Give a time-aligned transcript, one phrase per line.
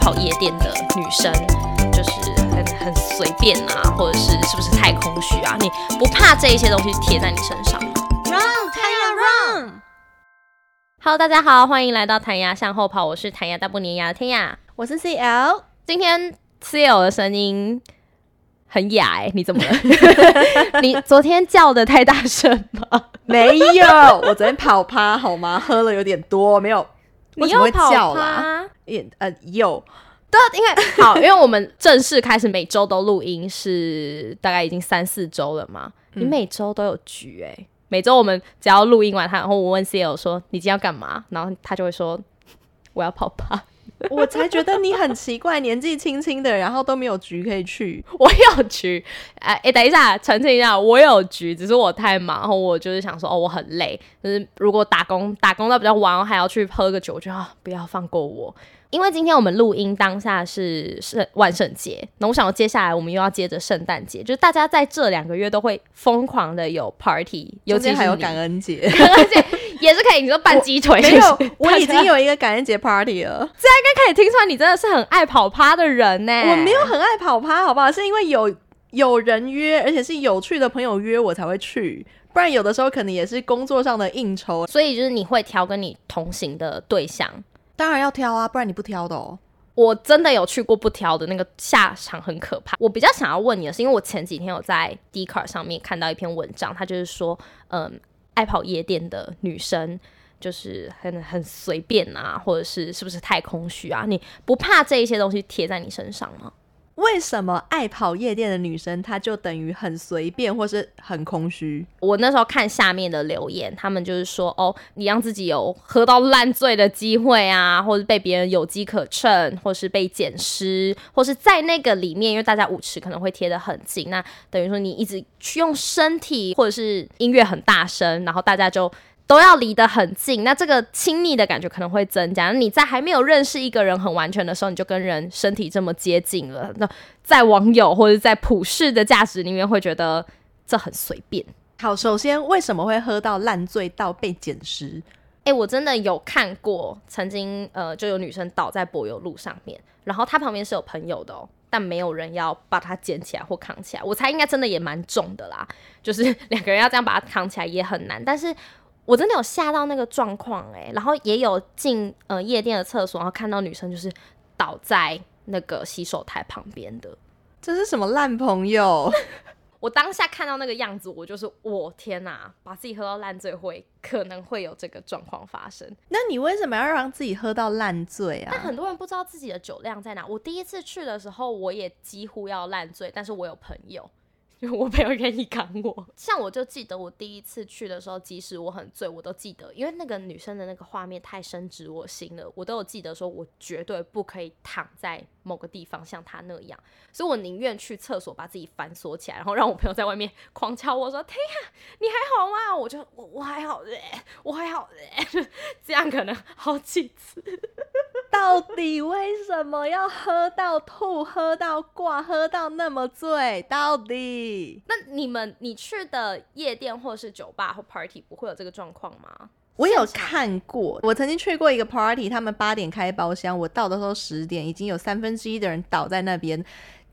[0.00, 1.30] 跑夜店的女生，
[1.92, 2.10] 就是
[2.50, 5.56] 很很随便啊，或者是是不是太空虚啊？
[5.60, 7.90] 你不怕这一些东西贴在你身上吗
[8.24, 8.40] ？Run，
[8.72, 9.80] 弹牙 Run。
[11.02, 15.62] Hello，大家好，欢迎来到弹牙向后跑，我是弹牙大不粘牙的天雅，我是 CL。
[15.86, 17.80] 今天 CL 的声音
[18.66, 19.70] 很哑哎，你怎么了？
[20.80, 23.02] 你昨天叫的太大声吗？
[23.26, 23.86] 没有，
[24.22, 25.62] 我昨天跑趴好吗？
[25.64, 26.86] 喝了有点多，没有。
[27.46, 28.64] 你又跑啦？
[28.84, 29.82] 也呃有，
[30.30, 30.68] 对，因为
[31.02, 35.92] 好，因为我们正式开始每周都录音，是大概已经三四周了嘛。
[36.14, 42.18] 你每周都有局哎，每周我们只要录音完，他然后我问 C L 说你今天要干嘛，然后他就会说
[42.92, 43.62] 我要跑趴。
[44.08, 48.02] 我才觉得你很奇怪，年纪轻轻的，然后都没有局可以去。
[48.18, 49.04] 我有局，
[49.40, 58.54] 哎哎，等一下，澄清一下，我有局，只是我太忙，然后我就是想说，哦，我很累，就是如果打工打工到比较晚，我还要去喝个酒，我就啊，不要放过我。
[58.90, 69.44] 因为今天我们录音当下是圣万圣节，那我想接下来我们又要接着圣诞节，就是大家在这两个月都会疯狂的有 party，尤其还有感恩节，感恩节
[69.80, 70.22] 也是可以。
[70.22, 73.38] 你说拌鸡腿，没有，我已经有一个感恩节 party 了。
[73.38, 76.32] 这样应该可以听出来，你真的是很爱跑趴的人呢。
[76.50, 77.90] 我没有很爱跑趴，好不好？
[77.90, 78.54] 是因为有
[78.90, 84.66] 有人约，而且是有趣的朋友约我才会去，不然有的时候可能也是工作上的应酬。
[84.66, 87.28] 所以就是你会挑跟你同行的对象。
[87.74, 89.38] 当然要挑啊，不然你不挑的哦。
[89.74, 92.76] 我真的有去过不挑的那个下场很可怕。
[92.78, 97.98] 我比较想要问你的是，因为我前几天有在 d c a r 上面看到一篇文章，他就是说，嗯，
[98.34, 99.98] 爱跑夜店的女生
[100.38, 104.04] 就是很很随便啊，或者是是不是太空虚啊？
[104.06, 106.52] 你不怕这一些东西贴在你身上吗？
[107.00, 111.84] 为什么爱跑夜店的女生，她就等于很随便，或是很空虚？
[112.00, 128.90] 我那时候看下面的留言，他们就是说，哦，你让自己有喝到烂醉的机会啊，或者被别人有机可乘，或是被捡尸，或是在那个里面，因为大家舞池可能会贴得很近，那等于说你一直去用身体，或者是音乐很大声，然后大家就。
[129.30, 132.50] 都要离得很近，那这个亲密的感觉可能会增加。
[132.50, 136.74] 你在还没有认识一个人很完全的时候，你就跟人身体这么接近了。
[136.78, 136.90] 那
[137.22, 140.26] 在网友或者在普世的价值里面，会觉得
[140.66, 141.46] 这很随便。
[141.80, 145.00] 好，首先为什么会喝到烂醉到被捡尸？
[145.44, 154.02] 哎，我真的有看过，曾经呃就有女生倒在柏油路上面，然后她旁边是有朋友的哦，但没有人要把她捡起来或扛起来。
[154.02, 155.64] 我猜应该真的也蛮重的啦，
[156.02, 158.52] 就是两个人要这样把她扛起来也很难，但是。
[159.04, 164.12] 我真的有吓到那个状况哎，然后也有进呃夜店的厕所，然后看到女生就是
[164.56, 167.16] 倒在那个洗手台旁边的，
[167.60, 169.10] 这是什么烂朋友？
[169.80, 175.90] 我当下看到那个样子，我就是我天哪，把自己喝到烂醉会可能会有这个状况发生。
[176.10, 178.50] 那你为什么要让自己喝到烂醉啊？
[178.52, 180.26] 但很多人不知道自己的酒量在哪。
[180.26, 184.08] 我第一次去的时候，我也几乎要烂醉，但是我有朋友。
[184.68, 196.78] 我没有愿意扛我，像我就记得我第一次去的时候，即使我很醉，我都记得，因为那个女生的那个画面太深植我心了，我都有记得，说我绝对不可以躺在某个地方像他那样，
[197.12, 204.00] 所以我宁愿去厕所把自己反锁起来，然后让我朋友在外面 狂敲我说：“天呀，你还好吗？”我就我我还好嘞，
[204.44, 205.10] 我还好嘞，
[205.84, 207.42] 这样可能好几次。
[208.30, 213.60] 到底为什么要喝到吐、喝到挂、喝到那么醉？
[213.68, 214.82] 到底？
[214.86, 219.50] 那你们你去的夜店或是酒吧或 party 不会有这个状况吗？
[219.76, 226.64] 我有看过，我曾经去过一个 party，他们八点开包厢，我到的时候十点，已经有三分之一的人倒在那边，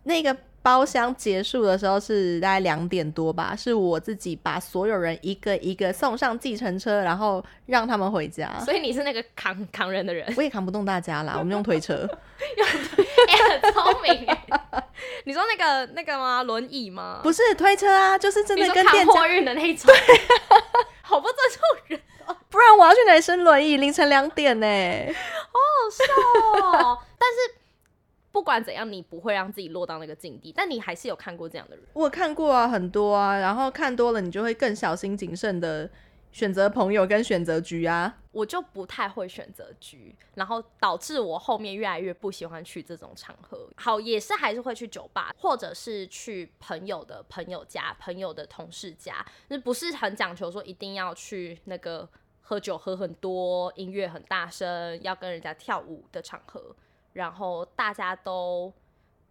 [0.03, 0.35] 那个。
[0.59, 8.51] 包厢结束的时候是大概两点多吧，是我自己把所有人一个一个送上计程车，然后让他们回家。
[8.65, 11.95] 所以你是那个扛扛人的人，我也扛不动大家啦，我们用推车。
[12.57, 12.67] 用
[13.49, 14.27] 很聪明。
[15.23, 16.43] 你说那个那个吗？
[16.43, 17.21] 轮椅吗？
[17.23, 19.89] 不是推车啊，就是真的跟电货运的那种。
[21.01, 22.01] 好不尊重人，
[22.57, 23.77] 不然我要去哪里生轮椅？
[23.77, 26.99] 凌晨两点呢，好好笑哦。
[27.19, 27.57] 但是。
[28.29, 31.83] 不管怎样，你不会让自己落到那个境地，但你还是有看过这样的人。
[31.93, 35.89] 我看过啊，很多啊，然后看多了，你就会更小心谨慎的
[36.31, 38.15] 选择朋友跟选择局啊。
[38.31, 43.67] 我就不太会选择局，然后导致我后面越来越不喜欢去这种场合。
[43.75, 52.07] 好，也是还是会去酒吧，或者是去朋友的朋友家、朋友的同事家，就不是很讲求说一定要去那个
[52.49, 56.73] 喝酒喝很多、音乐很大声、要跟人家跳舞的场合。
[57.11, 58.71] 然后大家都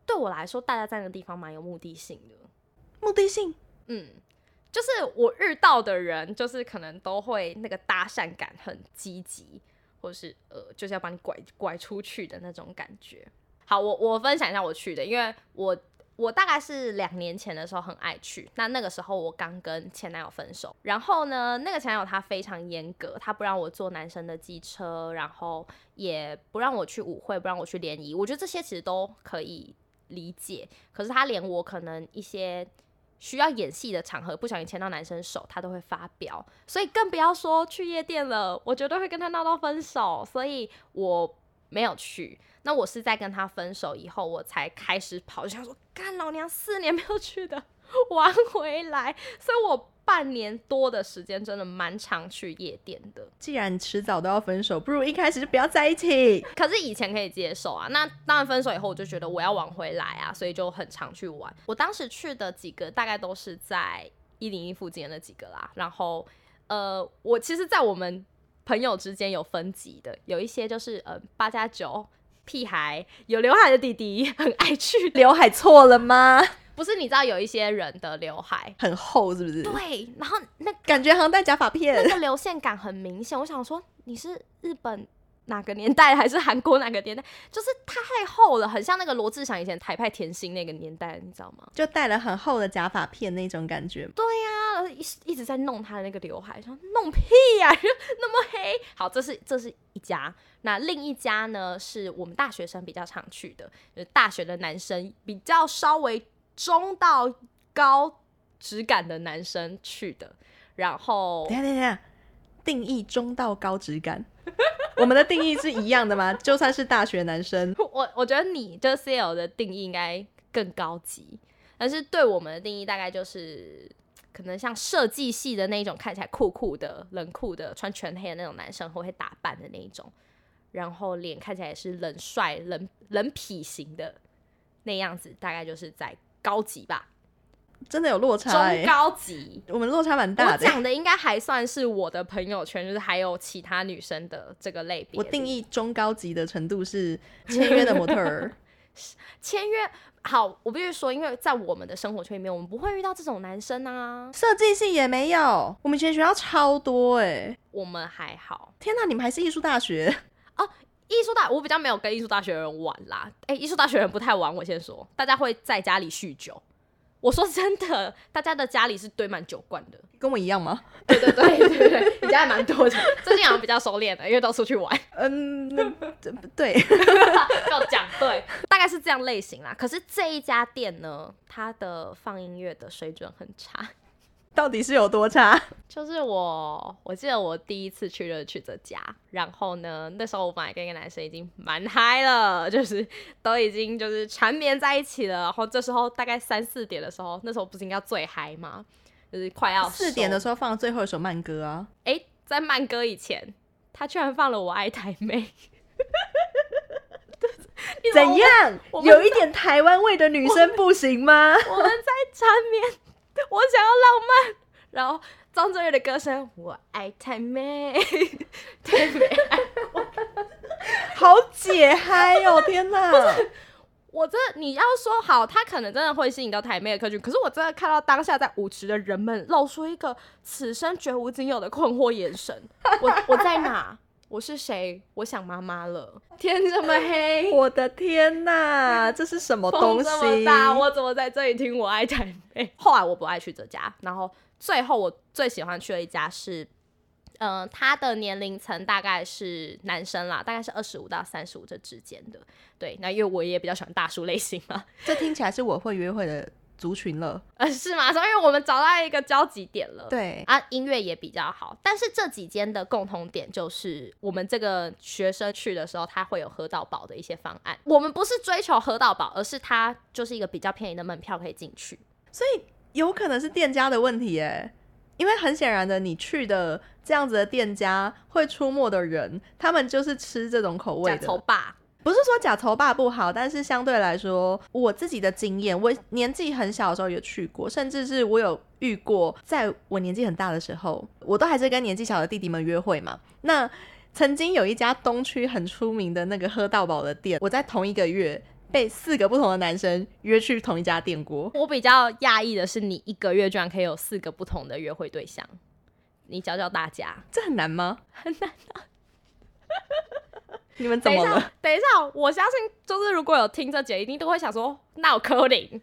[0.04, 2.34] 对我来说，大家在那个地方蛮有目的性的。
[3.00, 3.54] 目的性，
[3.86, 4.10] 嗯，
[4.70, 9.62] 就是我遇到的人，就是可能都会那个搭讪感很积极，
[10.02, 13.26] 或是呃，就是要把你拐拐出去的那种感觉。
[13.64, 15.74] 好，我我分享一下我去的，因为我
[16.16, 29.74] 我大概是两年前的时候很爱去，那那个时候我刚跟前男友分手，然后呢，那个前男友他非常严格，他不让我坐男生的机车，然后也不让我去舞会，不让我去联谊，我觉得这些其实都可以
[30.08, 32.66] 理解，可是他连我可能一些。
[33.18, 38.60] 需要演戏的场合，不小心牵到男生手，他都会发飙，所以更不要说去夜店了。
[38.62, 41.34] 我绝对会跟他闹到分手，所以我
[41.68, 42.38] 没有去。
[42.62, 47.62] 那我是在跟他分手以后，我才开始跑，想说干老娘四年没有去的，
[48.10, 49.14] 玩回来。
[49.38, 49.90] 所以我。
[50.06, 53.26] 半年多的时间，真的蛮常去夜店的。
[53.40, 56.40] 既然迟早都要分手，不如一开始就不要在一起。
[56.54, 61.52] 可是以前可以接受啊，那当然分手以后，我就觉得我要往回来啊，所以就很常去玩。
[61.66, 64.08] 我当时去的几个，大概都是在
[64.38, 65.68] 一零一附近的那几个啦。
[65.74, 66.24] 然后，
[66.68, 68.24] 呃，我其实，在我们
[68.66, 72.06] 朋友之间有分级的，有一些就是呃八加九
[72.44, 75.08] 屁孩，有刘海的弟弟很爱去。
[75.10, 76.42] 刘海错了吗？
[76.74, 79.62] 不是，你知道有一些人的刘海很厚，是不是？
[79.62, 83.38] 对，然后那感觉好像戴假发片，那个流线感很明显。
[83.38, 85.06] 我想说，你是日本
[85.46, 87.24] 哪个年代，还是韩国哪个年代？
[87.50, 91.66] 就是太厚了，很像那个罗志祥以前台派甜心那个年代，你知道吗？
[91.74, 94.08] 就戴了很厚的假发片那种感觉。
[94.14, 97.20] 对呀，一一直在弄他的那个刘海，说弄屁
[97.60, 98.74] 呀，那么黑。
[98.94, 106.24] 好，这是这是一家，那另一家呢，是我们大学生比较常去的，就是大学的男生比较稍微。
[106.56, 107.30] 中到
[107.74, 108.22] 高
[108.58, 110.34] 质感的男生去的，
[110.74, 112.00] 然后等下等下，
[112.64, 114.24] 定义中到高质感，
[114.96, 116.32] 我们的定义是一样的吗？
[116.34, 121.38] 就算是大学男生， 我我觉得你就 C L 的定义应该更高级，
[121.76, 123.90] 但是对我们的定义大概就是
[124.32, 130.12] 可能像设计系的那种，看起来酷酷的、冷酷的，穿全黑的那种男生，或会打扮的那一种，
[130.72, 134.14] 然后脸看起来也是冷帅、冷冷痞型的
[134.84, 136.16] 那样子，大概就是在。
[136.42, 137.08] 高级吧，
[137.88, 138.74] 真的有落差。
[138.74, 140.66] 中高级，我们落差蛮大的。
[140.66, 145.18] 我讲的应该还算是我的朋友圈，就是还有其他女生的这个类别。
[145.18, 147.18] 我定义中高级的程度是
[147.48, 148.52] 签约的模特儿。
[149.42, 149.90] 签约
[150.22, 154.30] 好，我必须说，因为在我们的生活圈里面，我们不会遇到这种男生啊。
[154.32, 157.56] 设计系也没有，我们以前学校超多哎。
[157.70, 158.72] 我们还好。
[158.80, 160.12] 天哪，你们还是艺术大学
[160.56, 160.68] 哦？
[161.08, 163.30] 艺术大，我比较没有跟艺术大学的人玩啦。
[163.46, 164.52] 哎，艺术大学人不太玩。
[164.52, 166.60] 我先说，大家会在家里酗酒。
[167.26, 170.80] 我说真的，大家的家里是堆满酒罐的，跟我一样吗？
[171.08, 172.96] 对对对对对，你家还蛮多的。
[173.24, 174.96] 最近好像比较收敛了，因为都出去玩。
[175.16, 175.68] 嗯，
[176.54, 176.72] 对，
[177.68, 179.74] 要讲对，大概是这样类型啦。
[179.76, 183.88] 可是这一家店呢，它的放音乐的水准很差。
[184.56, 185.62] 到底是有多差？
[185.86, 188.98] 就是我，我记得我第一次去就是去这家，
[189.30, 193.06] 然后呢，那时候我本来跟一个男生已经蛮嗨了，就是
[193.42, 195.42] 都已经就是缠绵在一起了。
[195.42, 198.84] 然后这时候大概三四点的时候，那时候不是应该最嗨吗？
[199.30, 201.86] 就是快要四点的时候放最后一首慢歌啊！
[202.04, 203.54] 哎，在慢歌以前，
[203.92, 205.36] 他居然放了《我爱台妹》，
[208.14, 208.78] 怎样？
[209.02, 211.54] 有一点台湾味的女生不行吗？
[211.68, 213.05] 我们在缠绵。
[213.50, 214.56] 我想要浪漫，
[214.90, 215.20] 然后
[215.52, 217.92] 张震岳的歌声，我爱太美，
[218.82, 219.28] 太美，
[221.14, 222.60] 好解嗨哦！
[222.66, 223.12] 天哪，
[224.12, 232.62] 我这你要说好，他可能真的会吸引到台妹的客群，可是我真的看到当下在舞池的人们露出一个此生绝无仅有的困惑眼神。
[233.02, 233.98] 我我在哪？
[234.28, 235.00] 我是谁？
[235.14, 236.20] 我想妈妈了。
[236.36, 240.04] 天这么黑， 我的天哪，这是什么东西？
[240.04, 242.72] 这么大，我怎么在这里听我爱台妹？
[242.76, 246.66] 后来我不爱去这家，然后最后我最喜欢去的一家是，
[247.38, 252.40] 嗯，他的年龄层大概是男生啦，大概是二十五到三十五这之间的。
[252.78, 256.46] 对，那因为我也比较喜欢大叔类型嘛，这听起来是我会约会的。
[256.76, 258.12] 族群了，呃，是吗？
[258.12, 260.06] 所以我们找到一个交集点了。
[260.10, 261.76] 对啊，音乐也比较好。
[261.82, 267.78] 但是这几间的共同点就是，我们这个学生去的时候，他会有喝到饱的一些方案。
[267.84, 271.98] 我们不是追求喝到饱，而是它就是一个比较便宜的门票可以进去。
[272.30, 274.74] 所以有可能是店家的问题，哎，
[275.16, 281.26] 因为很显然的，你去的这样子的店家会出没的人，他们就是吃这种口味的。
[282.06, 293.18] 不是说假头爸不好，但是相对来说，我自己的经验，我年纪很小的时候有去过，甚至是我有遇过，在我年纪很大的时候，我都还是跟年纪小的弟弟们约会嘛。
[293.40, 293.68] 那
[294.12, 301.50] 曾经有一家东区很出名的那个喝到饱的店，我在同一个月被四个不同的男生约去同一家店过。
[301.54, 305.44] 我比较讶异的是，你一个月居然可以有四个不同的约会对象，
[306.28, 307.98] 你教教大家，这很难吗？
[308.14, 308.86] 很难啊。
[310.78, 311.30] 你们怎么了？
[311.30, 315.80] 等一下，等一下，我相信就是如果有听这节，一定都会想说，那我柯林，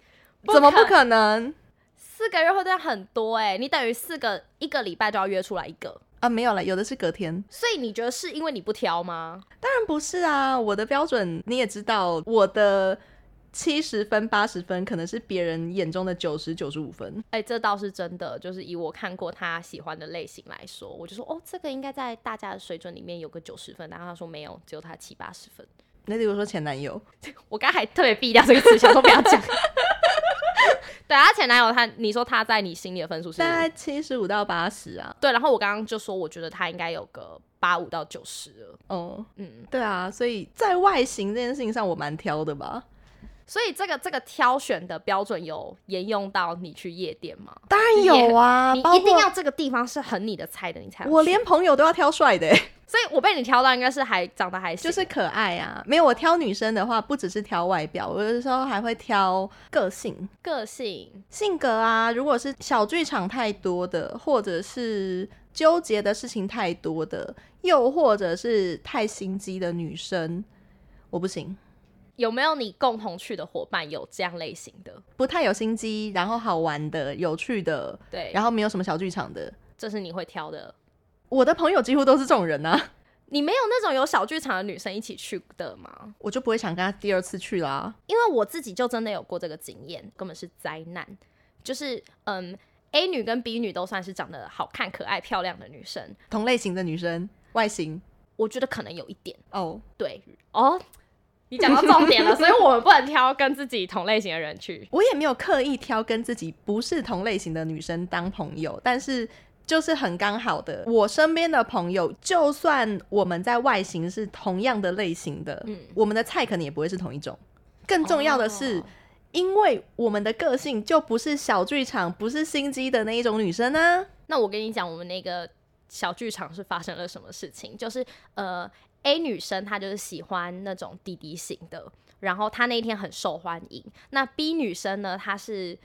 [0.51, 1.53] 怎么不可能
[1.95, 6.29] 四个月会这样很多哎、你等于四个一个礼拜就要约出来一个，啊？
[6.29, 7.43] 没有了，有的是隔天。
[7.49, 9.41] 所以你觉得是因为你不挑吗？
[9.59, 12.97] 当然不是啊，我的标准你也知道，我的
[13.53, 17.23] 七十分、八十分可能是别人眼中的九十九十五分。
[17.29, 25.65] 哎、这倒是真的，就是以我看过他喜欢的类型来说，我就说哦，这个应该在大家的水准里面有个九十分，然后他说没有，只有他七八十分。
[26.05, 26.99] 那例如说前男友，
[27.47, 29.39] 我刚才还特别避掉这个词，想说不要讲。
[31.07, 33.37] 对，啊前男友他，你说他在你心里的分数是？
[33.37, 35.15] 大概七十五到八十啊。
[35.21, 38.79] 对，然后我刚刚就说，我觉得他应该有个八五到九十了。
[38.87, 42.83] 哦，嗯，对啊，所以在外形这件事情上，我蛮挑的吧。
[43.45, 47.53] 所以这个这个挑选的标准有沿用到你去夜店吗？
[47.67, 52.55] 当然有啊，你一定要这个地方是很你的菜的，你才我连朋友都要挑帅的欸，
[52.87, 55.83] 所以我被你挑到应该是还长得还行就是可爱啊。
[55.85, 60.27] 没有，我挑女生的话，不只是挑外表，我有的时候还会挑个性。
[60.41, 61.09] 个性。
[61.29, 70.43] 性格啊，如果是小剧场太多的，或者是纠结的事情太多的，又或者是太心机的女生，
[71.09, 71.55] 我不行。
[72.15, 75.01] 有没有你共同去的伙伴有这样类型的？
[75.17, 79.51] 不太有心机，然后好玩的、有趣的，对，然后没有什么小剧场的。
[79.77, 80.73] 这是你会挑的。
[81.29, 82.91] 我的朋友几乎都是这种人啊，
[83.25, 86.13] 你没有那种有小剧场的女生一起去的吗？
[86.19, 87.93] 我就不会想跟她第二次去啦。
[88.05, 91.05] 因为我自己就真的有过这个经验，根本是灾难。
[91.63, 92.55] 就是嗯
[92.91, 97.99] ，A 女跟 B 女都算是长得好看、可爱、漂亮的女生，同类型的女生，外形
[98.35, 100.79] 我觉得可能有一点哦，对哦。
[101.53, 104.87] 你讲到重点了，所以我们不能挑跟自己同类型的人去。
[104.91, 109.27] 我也没有刻意挑跟自己不是同类型的女生当朋友，但是
[109.65, 117.37] 就是很刚好的，我身边的朋友，就算我们在外形是同样的类型的，嗯我们的菜可能也不会是同一种。
[117.85, 118.83] 更重要的是，哦
[119.31, 125.49] 因为我们的个性就不是小剧场，不是心机的那一种女生呢、那我跟你讲，我们那个
[125.89, 127.75] 小剧场是发生了什么事情？
[127.75, 128.05] 就是
[128.35, 128.69] 呃
[129.03, 133.83] ，A 女生她就是喜欢那种弟弟型的，然后她那一天很受欢迎。
[134.09, 135.77] 那 B 女生呢，她是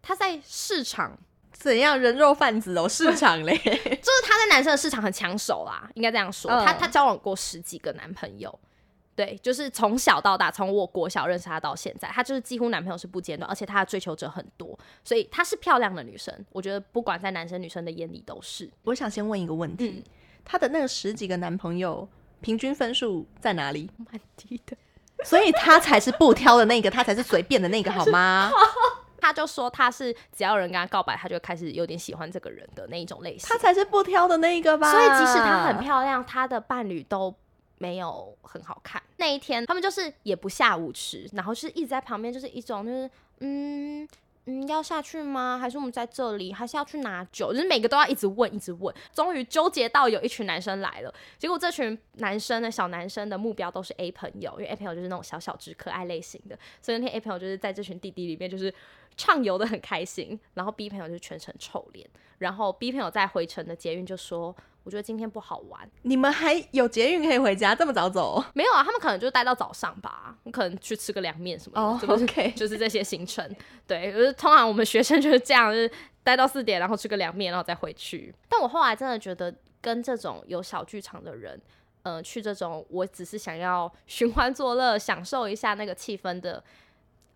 [0.00, 1.18] 她在市场，
[1.52, 6.50] 怎样人肉贩子哦，市场嘞，就是她在男生的市场很抢手啦，应该这样说。
[6.50, 8.58] 嗯她她交往过十几个男朋友。
[9.14, 16.34] 对，就是从小到大，从我国小认识她到现在，她就是几乎男朋友是不间断，而且她的追求者很多，所以她是漂亮的女生。
[16.50, 18.70] 我觉得不管在男生女生的眼里都是。
[18.84, 20.02] 我想先问一个问题，嗯
[20.42, 22.08] 她的那个十几个男朋友
[22.42, 23.88] 平均分数在哪里？
[23.96, 24.76] 蛮低的。
[25.24, 28.50] 所以他才是不挑的那个，他才是随便的那个，好吗？
[29.20, 33.56] 他就说他是只要有人跟他告白，他就开始有点喜欢这个人的那一种类型他。
[33.56, 34.90] 才是不挑的那一个吧？
[34.90, 37.32] 所以即使她很漂亮，她的伴侣都
[37.78, 39.00] 没有很好看。
[39.18, 43.08] 那一天他们就是也不下舞池，然后就是一直在旁边，就是一种就是
[43.38, 44.08] 嗯。
[44.46, 45.56] 嗯，要下去吗？
[45.56, 46.52] 还是我们在这里？
[46.52, 47.52] 还是要去拿酒？
[47.52, 48.92] 就是每个都要一直问，一直问。
[49.14, 58.74] 终于纠结到有一群男生来了，结果这群男生的，小男生的目标都是 A 朋友，因为 A 朋友就是那种小小只、可爱类型的，所以那天 A 朋友就是在这群弟弟里面就是
[59.16, 62.08] 畅游的很开心，然后 B 朋友就全程臭脸，
[62.38, 68.42] 然后 B 朋友在回程的捷运就说：“我觉得今天不好玩。”你们还有捷运可以回家，这么早走？
[68.54, 72.14] 没有啊，他们可能就待到早上吧，可能去吃个凉面什么的。
[72.14, 73.48] OK 就是这些行程。
[73.86, 75.90] 对，就是通常我们学生就是这样，就是
[76.22, 78.34] 待到四点，然后吃个凉面，然后再回去。
[78.48, 81.60] 但我后来真的觉得，跟这种有小剧场的人，
[82.02, 86.62] 呃，去这种我只是想要寻欢作乐、享受一下那个气氛的。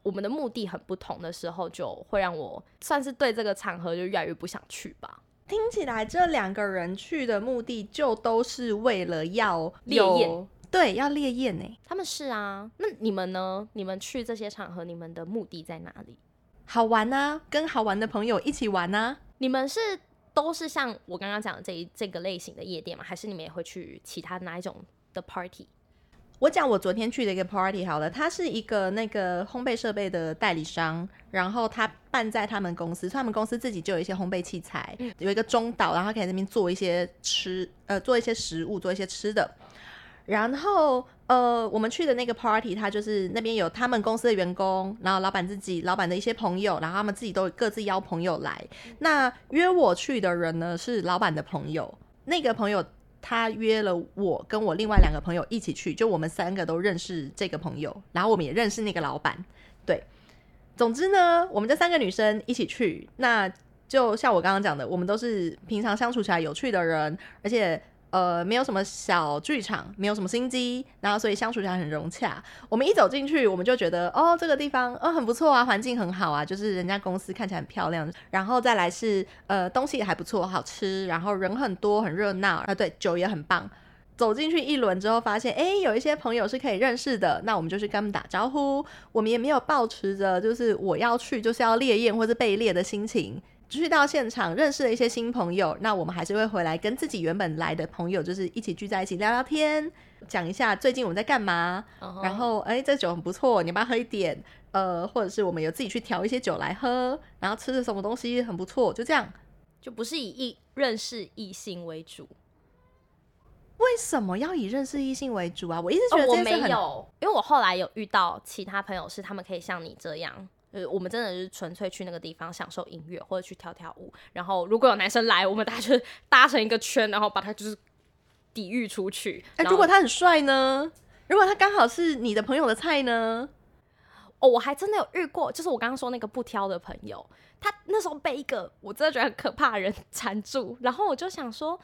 [0.03, 5.21] 我们的目的很不同的时候，就会让我算是对这个场合就越来越不想去吧。
[5.49, 13.69] 听起来这两个人去的目的就都是为了要烈有焰，对，要烈焰呢，他们是啊，那你们呢？
[13.75, 16.17] 你们去这些场合，你们的目的在哪里？
[16.65, 19.19] 好玩啊，跟好玩的朋友一起玩啊。
[19.39, 19.81] 你们是
[20.35, 23.05] 都是像我刚刚讲的这一这个类型的夜店吗？
[23.05, 24.85] 还是你们也会去其他哪一种
[25.15, 25.69] 的 party？
[26.39, 39.51] 我讲我昨天去的一个 party 好了，它是一个那个烘焙设备的代理商，然后他办在他们公司，所以他们公司自己就有一些烘焙器材，有一个中岛，然后可以在那边做一些吃，呃，做一些食物，做一些吃的。
[40.27, 48.63] 然后呃，我们去的那个 party，他就是那边有他们公司的员工，然后老板自己、老板的一些朋友，然后他们自己都各自邀朋友来。
[48.99, 52.85] 那约我去的人呢是老板的朋友，那个朋友
[53.29, 59.37] 他约了我跟我另外两个朋友一起去，就我们三个都认识这个朋友，然后我们也认识那个老板。
[59.85, 60.01] 对，
[60.77, 63.53] 总之呢，我们这三个女生一起去，那
[63.89, 72.43] 就像我刚刚讲的，我们都是平常相处起来有趣的人，而且呃，没有什么小剧场，没有什么心机，然后所以相处起来很融洽。
[72.69, 78.11] 我们一走进去，我们就觉得哦，这个地方哦很不错啊，环境很好啊，就是人家公司看起来很漂亮。
[78.31, 83.69] 然后再来是呃东西也还不错，好吃，然后人很多，很热闹啊，对，酒也很棒。
[84.17, 88.83] 走进去一轮之后，发现哎，有一些朋友是可以认识的，那我们就去跟他们打招呼。
[89.13, 93.39] 我们也没有抱持着就是我要去就是要猎艳或者被猎的心情。
[93.69, 99.91] 去到现场认识了一些新朋友，那我们还是会回来跟自己原本来的朋友，就是一起聚在一起聊聊天，
[100.29, 101.85] 讲一下最近我们在干嘛。
[102.23, 104.43] 然后，哎，这酒很不错，你要不要喝一点？
[104.73, 109.33] 呃，或者是我们有自己去调一些酒来喝，然后吃的什么东西很不错，就这样，
[109.81, 112.29] 就不是以异认识异性为主。
[113.79, 115.81] 为什么要以认识异性为主啊？
[115.81, 120.49] 我一直觉得我没有，因为我后来有遇到其他朋友，是他们可以像你这样。
[120.73, 124.13] 呃，我们真的是纯粹去那个地方享受音乐，或者去跳跳舞。
[124.33, 127.77] 然后如果有男生来，我们大家就搭成一个圈，然后把他就是
[128.53, 129.45] 抵御出去。
[129.57, 130.91] 哎，如果他很帅呢？
[131.29, 133.49] 如果他刚好是你的朋友的菜呢？
[134.39, 137.25] 哦，我还真的有遇过，就是我刚刚说那个不挑的朋友，
[137.59, 141.79] 他那时候被一个我真的觉得很可怕的人 缠住，然后我就想说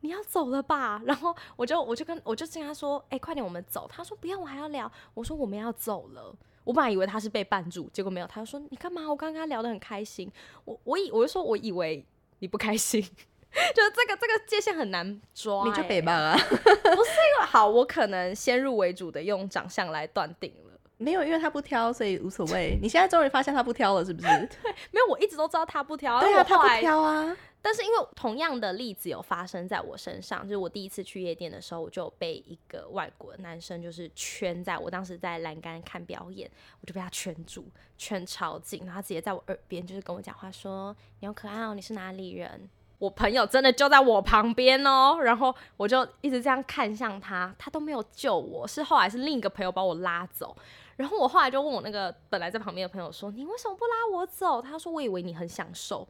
[0.00, 3.86] 你要走了吧，然后我就我就跟我就跟他说，哎，快点我们走。
[3.92, 4.90] 他说不要，我还要聊。
[5.12, 6.34] 我说我们要走了。
[6.64, 8.26] 我本来以为他是被绊住，结果没有。
[8.26, 9.02] 他就说：“你干嘛？
[9.02, 10.30] 我刚刚跟他聊得很开心。”
[10.64, 12.04] 我我以我就说：“我以为
[12.40, 16.36] 你不开心， 就是这个这个界限很难抓。”你就北吧啊？
[16.38, 20.70] 不是因为好，我可能先入为主的用长相来断定了。
[20.98, 22.78] 没有，因为他不挑，所以无所谓。
[22.82, 24.28] 你现在终于发现他不挑了，是不是？
[24.62, 26.20] 对，没有，我一直都知道他不挑。
[26.20, 27.36] 对啊，他不挑啊。
[27.62, 36.50] 但是因为同样的例子有发生在我身上，就是我第一次去夜店的时候，我就被一个外国男生就是圈在我当时在栏杆看表演，
[36.80, 37.66] 我就被他圈住，
[37.98, 50.56] 圈超紧，然后直接在我耳边就是跟我讲话说：“你好可爱哦，你是哪里人？”我朋友真的就在我旁边哦，然后我就一直这样看向他，他都没有救我，是后来是另一个朋友把我拉走，
[50.96, 56.06] 然后我后来就问我那个本来在旁边的朋友说：“你为什么不拉我走？”他说：“我以为你很享受。”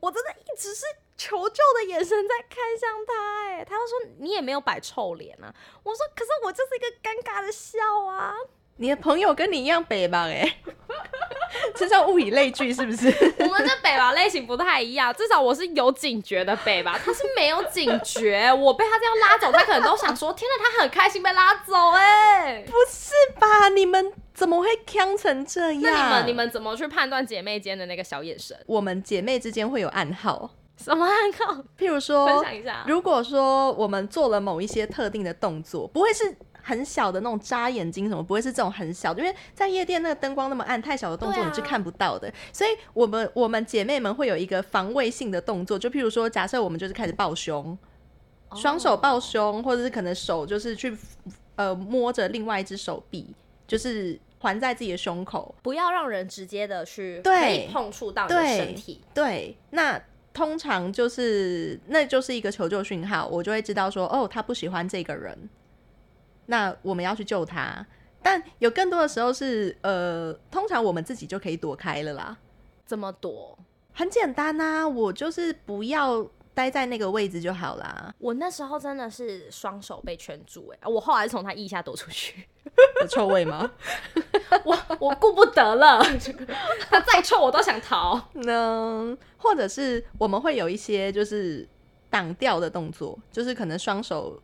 [0.00, 0.84] 我真的一直是
[1.16, 5.52] 求救的眼神在看向他，哎，他就说你也没有摆臭脸啊。
[5.82, 8.34] 我说可是我就是一个尴尬的笑啊。
[8.80, 10.28] 你的朋友跟你一样北吧？
[10.28, 10.60] 哎，
[11.74, 13.08] 这叫物以类聚是不是？
[13.40, 18.52] 我们这北吧类型不太一样，至少我是有警觉的北吧，他是没有警觉。
[18.52, 23.68] 我被他这样拉走，他可能都想说：天哪，他很开心被拉走，哎，不是吧？
[23.70, 24.12] 你们。
[24.38, 25.82] 怎么会呛成这样？
[25.82, 28.56] 那你们你们怎么去判断姐妹间的那个小眼神？
[28.66, 31.60] 我们姐妹之间会有暗号，什么暗号？
[31.76, 32.84] 譬如说，分享一下。
[32.86, 42.32] 如果说我们做了某一些特定的动作，不会是很小的那种眨眼睛什么，不会是这种很小，因为在夜店那个灯光那么暗，太小的动作你是看不到的。
[42.52, 47.76] 所以，我们我们姐妹们会有一个防卫性的动作，就譬如说，假设我们就是开始抱胸，
[48.54, 50.96] 双手抱胸，或者是可能手就是去
[51.56, 53.34] 呃摸着另外一只手臂，
[53.66, 54.16] 就是。
[54.38, 59.02] 环在自己的胸口，不要让人直接的去可以碰触到你的身体。
[59.12, 60.00] 对，那
[60.32, 65.48] 通常就是那就是一个求救讯号，我就会知道说，哦，他不喜欢这个人，
[66.46, 67.86] 那我们要去救他。
[68.22, 72.36] 但有更多的时候是，呃，通常我们自己就可以躲开了啦。
[72.84, 73.58] 怎么躲？
[73.92, 76.28] 很简单呐，我就是不要。
[76.54, 78.12] 待在那个位置就好啦。
[78.18, 82.48] 我那时候真的是双手被圈住，哎，我后来从他腋下躲出去。
[83.00, 83.70] 有臭味吗？
[84.64, 86.02] 我我顾不得了，
[86.90, 88.20] 他再臭我都想逃。
[88.34, 91.66] 能或者是我们会有一些就是
[92.10, 94.40] 挡掉的动作，就是可能双手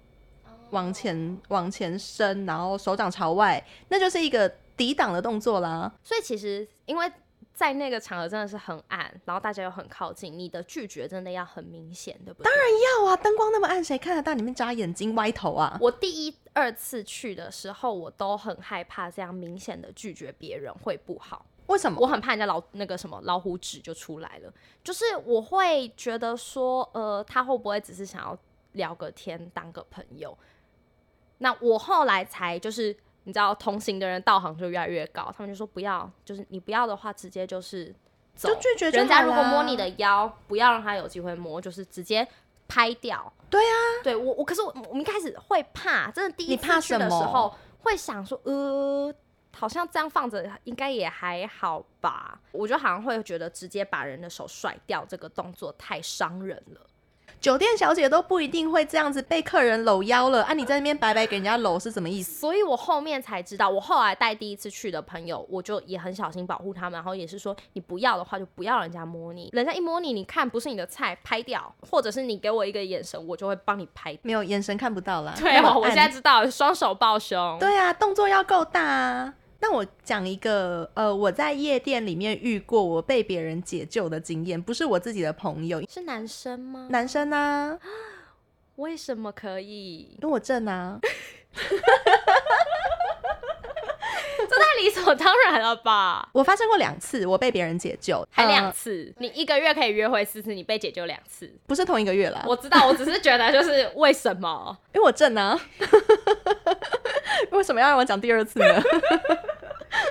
[0.71, 5.93] 往前往前伸，然后手掌朝外，那就是一个抵挡的动作啦。
[6.03, 7.13] 所以其实因为。
[7.55, 12.51] 在那个场合真的是很暗，然后大家又很靠近，你的拒绝真的要很明显，对不对？
[12.51, 12.67] 当然
[13.07, 14.35] 要啊，灯光那么暗，谁看得到？
[14.35, 15.79] 你们眨眼睛、歪头啊！
[15.81, 21.47] 我第一、二次去的时候，我都很害怕这样明显的拒绝别人会不好。
[21.67, 22.01] 为什么？
[22.01, 28.37] 我很怕人家老那个什么老虎纸就出来了，就是我会觉得说，呃，他会不会只是想要
[28.73, 30.37] 聊个天，当个朋友？
[31.39, 32.97] 那我后来才就是。
[33.25, 37.95] 你知道同行的人道行就越来越高，他们就说不要，就是你不要的话，直接就是
[38.37, 42.27] 就拒绝人家如果摸你的腰，不要让他有机会摸，就是直接
[42.69, 43.33] 拍掉。
[43.49, 49.15] 对啊，对我我可是我我们一开始会怕，真的第一次去的时候会想说，呃，
[49.57, 52.41] 好像这样放着应该也还好吧。
[52.51, 56.81] 我就好像会觉得直接把人的手甩掉这个动作太伤人了。
[57.45, 60.55] 酒店小姐都不一定会这样子被客人搂腰了啊！
[60.55, 62.41] 你在那边白白给人家搂是什么意思？
[62.41, 74.19] 所以我后面才知道，我后来带第一次去的朋友，我就也很小心保护他们，然后也是说，你不要的话就不要人家摸你，人家一摸你，你看不是你的菜，拍掉，或者是你给我一个眼神，我就会帮你拍。
[74.23, 75.35] 没有眼神看不到啦。
[75.37, 77.59] 对哦，我现在知道，双手抱胸。
[77.59, 79.35] 对啊，动作要够大啊。
[79.67, 86.89] 那我讲一个，呃，我在夜店里面遇过我被别人解救的经验，不是我自己的朋友，是男生吗？
[86.91, 87.79] 男生啊？
[88.77, 90.19] 为什么可以？
[90.21, 91.01] 因为我正啊。
[94.37, 96.29] 这太理所当然了吧？
[96.33, 99.15] 我发生过两次，我被别人解救，还两次。
[99.17, 102.45] 你一个月可以约会四次，你被解救两次，不是同一个月了。
[102.47, 104.77] 我知道，我只是觉得就是为什么？
[104.93, 105.59] 因为我正啊。
[107.51, 108.83] 为什么要让我讲第二次呢？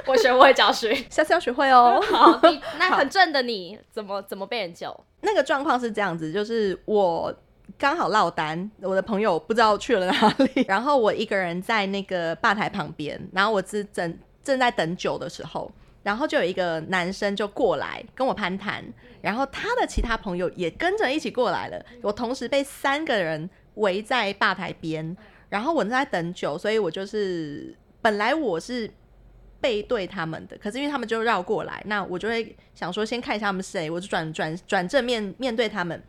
[0.08, 2.02] 我学不会教训， 下次要学会哦。
[2.12, 2.40] 好，
[2.78, 4.94] 那很正的你怎么怎么被人救？
[5.22, 7.34] 那个状况是这样子，就是我
[7.78, 15.72] 刚好落单，我的朋友不知道去了哪里，然后我一个人在那个吧台旁边，然后我正正正在等酒的时候，
[16.04, 18.84] 然后就有一个男生就过来跟我攀谈，
[19.22, 25.16] 然后他的其他朋友也跟着一起过来了，我同时被三个人围在吧台边，
[25.48, 28.92] 然后我正在等酒，所以我就是本来我是。
[29.64, 36.04] 背对他们的，可是因为他们就绕过来，那我就会想说先看一下他们谁，我就转转转正面面对他们，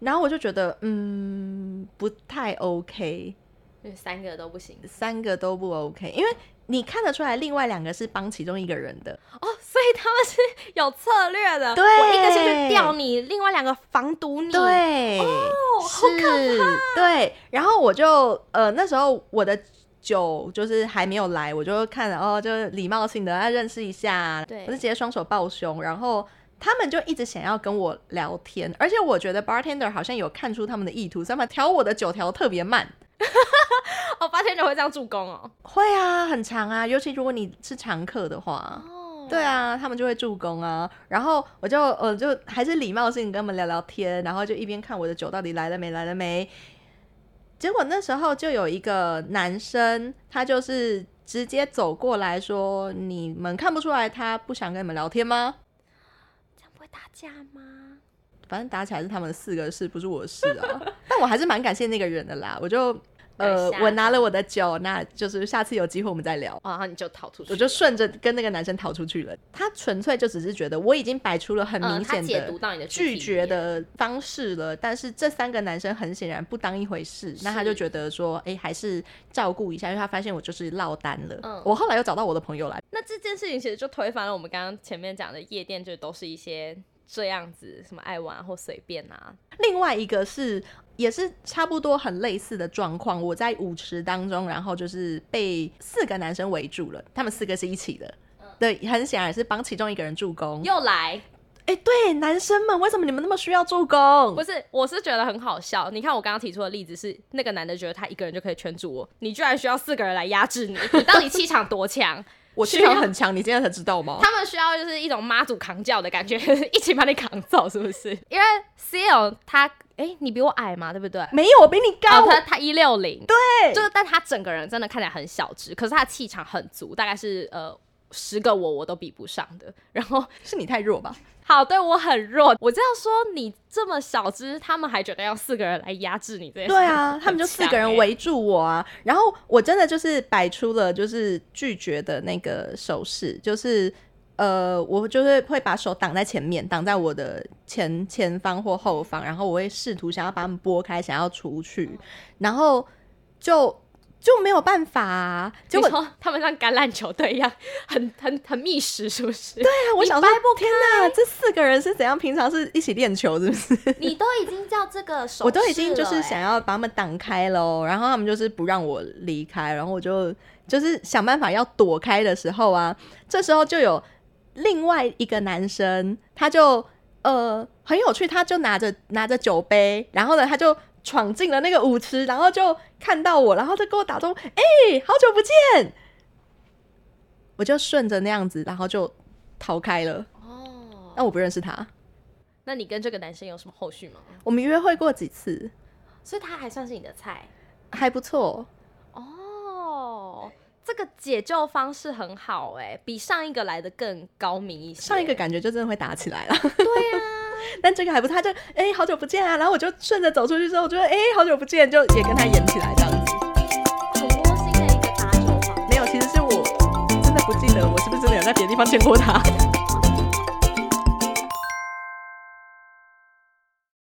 [0.00, 3.32] 然后我就觉得嗯不太 OK，
[3.94, 6.30] 三个都不行，三个都不 OK，因为
[6.66, 9.12] 你看得出来另外两个是帮其中一个人的。
[9.40, 10.36] 哦，所以他们是
[10.74, 19.56] 有策略的，对，我一个先去吊你，另外两个防堵你，对，哦，好可怕，对，然后我就呃那时候我的。
[20.00, 26.26] 酒就是还没有来，我就看，了哦就礼貌性的要认识一下，对，我就直接双手抱胸，然后
[26.60, 32.88] 他们就一直想要跟我聊天，而且我觉得 bartender 好像有看出他们的意图，他们调我的酒调特别慢，
[34.20, 46.48] 哦，bartender 会这样助攻哦，会啊，很长啊，尤其如果你是常客的话，哦，对啊，他们就会助攻啊，然后我就呃就还是礼貌性跟他们聊聊天，然后就一边看我的酒到底来了没来了没。
[47.58, 55.56] 结果那时候就有一个男生，他就是直接走过来说：“你们看不出来他不想跟你们聊天吗？
[56.56, 57.98] 这样不会打架吗？
[58.48, 60.80] 反正打起来是他们四个事，不是我的事啊。
[61.08, 62.98] 但我还是蛮感谢那个人的啦，我就。”
[63.38, 66.60] 呃，我拿了我的酒，那就是下次有机会我们再聊。
[66.64, 69.36] 然后你就逃出去，我就顺着跟那个男生逃出去了。
[69.52, 81.38] 他纯粹就只是觉得我已经摆出了很明显的拒绝的方式了，但是这三个男生很显然不当一回事，那他就觉得说，哎，还是照顾一下，因为他发现我就是落单了。
[81.42, 86.76] 嗯，我后来又找到我的朋友来，那这件事情其实就推翻了我们刚刚前面讲的夜店，就都是一些
[87.08, 89.34] 这样子，什么爱玩或随便啊。
[89.58, 90.62] 另外一个是。
[90.98, 98.12] 也是差不多很类似的状况，我在舞池当中，然后就是被四个男生围住了，他们四个是一起的，
[98.58, 100.60] 对，很显然是帮其中一个人助攻。
[100.64, 101.22] 又来，
[101.66, 104.34] 哎，对，男生们，为什么你们那么需要助攻？
[104.34, 105.88] 不是，我是觉得很好笑。
[105.92, 112.24] 你看我刚刚提出的例子是，那个男的觉得他一个人就可以圈住我，你居然需要四个人来压制你，你到底气场多强？
[112.58, 114.18] 我气场很强，你现在才知道吗？
[114.20, 116.36] 他们需要就是一种妈祖扛轿的感觉，
[116.72, 118.10] 一起把你扛走，是不是？
[118.28, 118.44] 因为
[118.78, 119.70] Seal 他。
[119.98, 121.26] 哎，你比我矮嘛，对不对？
[121.32, 122.24] 没有，我比你高。
[122.24, 127.76] 他他一六零，对，就是，但他整个人真的看起来很小只，可是他气场很足，大概是呃
[128.12, 129.74] 十个我我都比不上的。
[129.90, 131.16] 然后是你太弱吧？
[131.48, 132.54] 好，对我很弱。
[132.60, 136.66] 我这样说，你这么小只，他们还觉得要四个人来压制你，对？
[136.68, 138.86] 对啊，他们就四个人围住我啊。
[139.02, 143.92] 然后我真的就是摆出了就是拒绝的那个手势，就是。
[144.36, 151.98] 呃，我就是会把手挡在前面，挡在我的前前方或后方，然后我会试图想要把他们拨开，想要出去，
[152.38, 152.86] 然后
[153.40, 153.76] 就
[154.20, 155.50] 就没有办法。
[155.68, 157.50] 结果他们像橄榄球队一样，
[157.86, 159.54] 很 很很密实，是不是？
[159.56, 162.18] 对啊，我想说，天哪，这四个人是怎样？
[162.18, 163.96] 平常是一起练球，是不是？
[163.98, 170.34] 你都已经叫这个手，我都已经就是想要把他们挡开喽，然后他们就是不让我离开，然后我就
[170.66, 172.96] 就是想办法要躲开的时候啊，
[173.28, 174.02] 这时候就有。
[174.54, 176.84] 另外一个男生，他就
[177.22, 180.76] 呃很有趣，他就拿着拿着酒杯，然后呢，他就
[181.08, 184.62] 闯进了那个舞池，然后就看到我，然后就跟我打中，哎，
[185.06, 185.92] 好久不见，
[187.56, 189.10] 我就顺着那样子，然后就
[189.58, 190.26] 逃开了。
[190.46, 191.86] 哦，那我不认识他，
[192.64, 194.20] 那你跟这个男生有什么后续吗？
[194.44, 195.70] 我们约会过几次，
[196.22, 197.48] 所以他还算是你的菜，
[197.92, 198.66] 还不错。
[199.12, 200.52] 哦
[200.84, 205.02] 这个解救方式很好哎，比上一个来的更高明一些。
[205.02, 206.54] 上一个感觉就真的会打起来了。
[206.78, 207.18] 对呀，
[207.82, 213.18] 但这个还不是，他就哎、好久不见啊，然后我就顺着走出去之后，我觉得哎、好久不见，就也跟他演起来这样子。
[214.14, 215.88] 很窝心的一个打酒方。
[215.88, 216.50] 没有，其实是我
[217.22, 219.42] 真的不记得我是不是真的有在别的地方见过他。